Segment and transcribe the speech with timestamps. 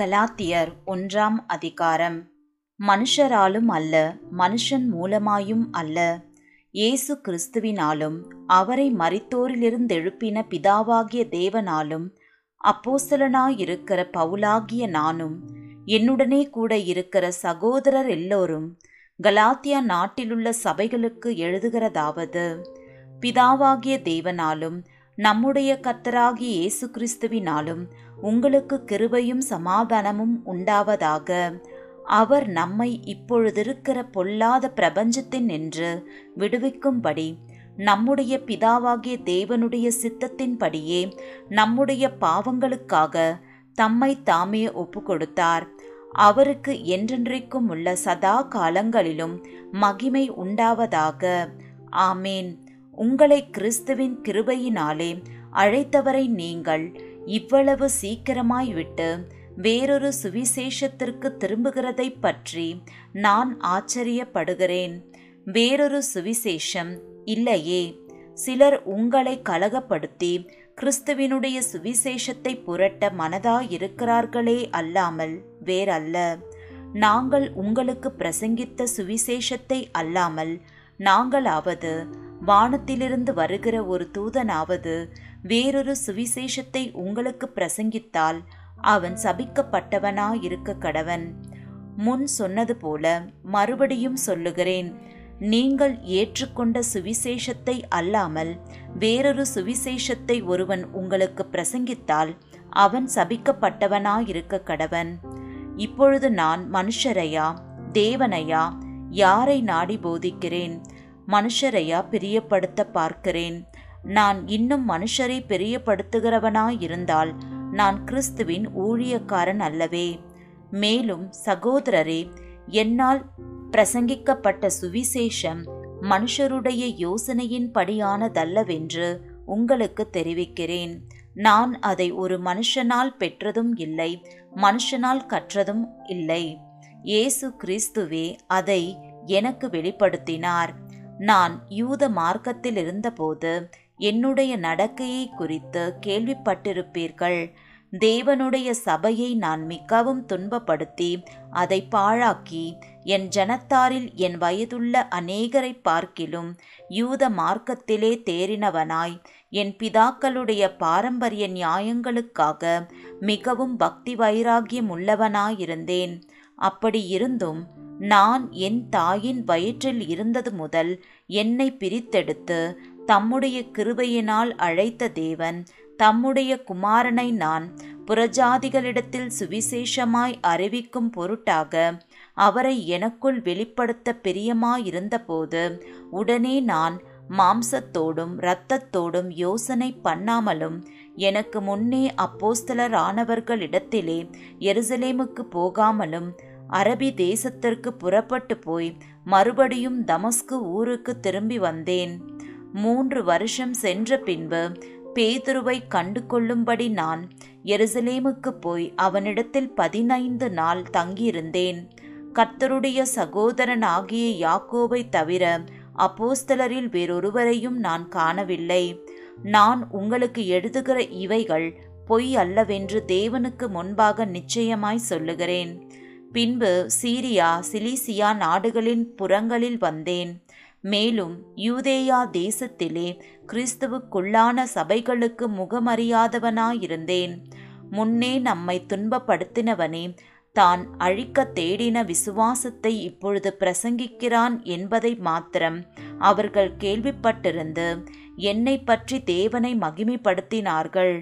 [0.00, 2.30] கலாத்தியர் ஒன்றாம் அதிகாரம்.
[2.80, 6.24] மனுஷராலும் அல்ல மனுஷன் மூலமாயும் அல்ல.
[6.70, 12.06] இயேசு கிறிஸ்துவினாலும் அவரை மரித்தோரிலிருந்தெழுப்பின பிதாவாகிய தேவனாலும்
[12.60, 15.36] அப்போசலனாயிருக்கிற பவுலாகிய நானும்
[15.86, 18.78] என்னுடனே கூட இருக்கிற சகோதரர் எல்லோரும்
[19.22, 22.62] கலாத்தியா நாட்டிலுள்ள சபைகளுக்கு எழுதுகிறதாவது
[23.22, 24.84] பிதாவாகிய தேவனாலும்
[25.16, 27.82] நம்முடைய கத்தராகி இயேசு கிறிஸ்துவினாலும்
[28.20, 31.58] உங்களுக்கு கிருபையும் சமாதானமும் உண்டாவதாக.
[32.04, 36.08] அவர் நம்மை இப்பொழுதிருக்கிற பொல்லாத பிரபஞ்சத்தின் என்று
[36.38, 37.36] விடுவிக்கும்படி
[37.76, 41.12] நம்முடைய பிதாவாகிய தேவனுடைய சித்தத்தின்படியே
[41.48, 43.40] நம்முடைய பாவங்களுக்காக
[43.74, 45.68] தம்மை தாமே ஒப்பு கொடுத்தார்
[46.12, 51.48] அவருக்கு என்றென்றைக்கும் உள்ள சதா காலங்களிலும் மகிமை உண்டாவதாக.
[51.92, 52.56] ஆமேன்.
[52.96, 55.22] உங்களை கிறிஸ்துவின் கிருபையினாலே
[55.52, 59.26] அழைத்தவரை நீங்கள் இவ்வளவு சீக்கிரமாய் விட்டு
[59.56, 65.04] வேறொரு சுவிசேஷத்திற்கு திரும்புகிறதை பற்றி நான் ஆச்சரியப்படுகிறேன்.
[65.44, 68.02] வேறொரு சுவிசேஷம் இல்லையே.
[68.34, 70.48] சிலர் உங்களை கலகப்படுத்தி
[70.80, 76.38] கிறிஸ்துவினுடைய சுவிசேஷத்தை புரட்ட மனதாயிருக்கிறார்களே அல்லாமல் வேறல்ல.
[76.92, 80.60] நாங்கள் உங்களுக்கு பிரசங்கித்த சுவிசேஷத்தை அல்லாமல்
[80.98, 82.06] நாங்களாவது
[82.44, 84.94] வானத்திலிருந்து வருகிற ஒரு தூதனாவது
[85.42, 88.38] வேறொரு சுவிசேஷத்தை உங்களுக்கு பிரசங்கித்தால்
[88.92, 91.26] அவன் சபிக்கப்பட்டவனாயிருக்க கடவன்.
[91.96, 93.04] முன் சொன்னது போல
[93.42, 94.88] மறுபடியும் சொல்லுகிறேன்
[95.52, 98.52] நீங்கள் ஏற்றுக்கொண்ட சுவிசேஷத்தை அல்லாமல்
[98.98, 102.32] வேறொரு சுவிசேஷத்தை ஒருவன் உங்களுக்கு பிரசங்கித்தால்
[102.84, 105.12] அவன் சபிக்கப்பட்டவனாயிருக்க கடவன்.
[105.76, 107.46] இப்பொழுது நான் மனுஷரையா
[107.92, 108.64] தேவனையா
[109.22, 110.74] யாரை நாடி போதிக்கிறேன்?
[111.28, 113.68] மனுஷரையா பிரியப்படுத்த பார்க்கிறேன்.
[114.02, 117.32] நான் இன்னும் மனுஷரை பிரியப்படுத்துகிறவனாயிருந்தால்
[117.72, 120.20] நான் கிறிஸ்துவின் ஊழியக்காரன் அல்லவே.
[120.70, 122.32] மேலும் சகோதரரே
[122.66, 123.22] என்னால்
[123.70, 125.62] பிரசங்கிக்கப்பட்ட சுவிசேஷம்
[126.02, 130.94] மனுஷருடைய யோசனையின் படியானதல்லவென்று உங்களுக்கு தெரிவிக்கிறேன்.
[131.34, 134.22] நான் அதை ஒரு மனுஷனால் பெற்றதும் இல்லை
[134.56, 136.58] மனுஷனால் கற்றதும் இல்லை.
[137.02, 138.96] இயேசு கிறிஸ்துவே அதை
[139.26, 140.72] எனக்கு வெளிப்படுத்தினார்.
[141.18, 147.52] நான் யூத மார்க்கத்தில் இருந்தபோது என்னுடைய நடக்கையை குறித்து கேள்விப்பட்டிருப்பீர்கள்.
[148.00, 152.72] தேவனுடைய சபையை நான் மிகவும் துன்பப்படுத்தி அதை பாழாக்கி
[153.04, 156.56] என் ஜனத்தாரில் என் வயதுள்ள அநேகரை பார்க்கிலும்
[156.88, 162.88] யூத மார்க்கத்திலே தேறினவனாய் என் பிதாக்களுடைய பாரம்பரிய நியாயங்களுக்காக
[163.20, 166.20] மிகவும் பக்தி வைராகியம் உள்ளவனாயிருந்தேன்.
[166.58, 167.60] அப்படி இருந்தும்
[167.98, 170.92] நான் என் தாயின் வயிற்றில் இருந்தது முதல்
[171.34, 172.60] என்னை பிரித்தெடுத்து
[173.06, 175.58] தம்முடைய கிருபையினால் அழைத்த தேவன்
[175.96, 177.66] தம்முடைய குமாரனை நான்
[178.06, 181.74] புறஜாதிகளிடத்தில் சுவிசேஷமாய் அறிவிக்கும் பொருட்டாக
[182.36, 185.62] அவரை எனக்குள் வெளிப்படுத்த பிரியமாயிருந்தபோது
[186.10, 186.96] உடனே நான்
[187.30, 190.78] மாம்சத்தோடும் இரத்தத்தோடும் யோசனை பண்ணாமலும்
[191.14, 196.32] எனக்கு முன்னே அப்போஸ்தலரானவர்களிடத்திலே எருசலேமுக்கு போகாமலும்
[196.70, 202.20] அரபி தேசத்திற்கு புறப்பட்டு போய் மறுபடியும் தமஸ்கு ஊருக்கு திரும்பி வந்தேன்.
[202.72, 204.76] மூன்று வருஷம் சென்ற பின்பு
[205.14, 207.28] பேதுருவை கண்டு கொள்ளும்படி நான்
[207.64, 211.88] எருசலேமுக்கு போய் அவனிடத்தில் பதினைந்து நாள் தங்கியிருந்தேன்.
[212.32, 215.60] கர்த்தருடைய சகோதரன் ஆகிய யாக்கோவை தவிர
[215.98, 219.04] அப்போஸ்தலரில் வேறொருவரையும் நான் காணவில்லை.
[219.42, 225.90] நான் உங்களுக்கு எழுதுகிற இவைகள் பொய் அல்லவென்று தேவனுக்கு முன்பாக நிச்சயமாய் சொல்லுகிறேன்.
[226.32, 230.42] பின்பு சீரியா சிலிசியா நாடுகளின் புறங்களில் வந்தேன்.
[230.80, 233.20] மேலும் யூதேயா தேசத்திலே
[233.52, 237.42] கிறிஸ்துவுக்குள்ளான சபைகளுக்கு முகமறியாதவனாயிருந்தேன்.
[237.90, 240.16] முன்னே நம்மை துன்பப்படுத்தினவனே
[240.56, 245.78] தான் அழிக்க தேடின விசுவாசத்தை இப்பொழுது பிரசங்கிக்கிறான் என்பதை மாத்திரம்
[246.18, 247.86] அவர்கள் கேள்விப்பட்டிருந்து
[248.36, 251.14] என்னை பற்றி தேவனை மகிமைப்படுத்தினார்கள்.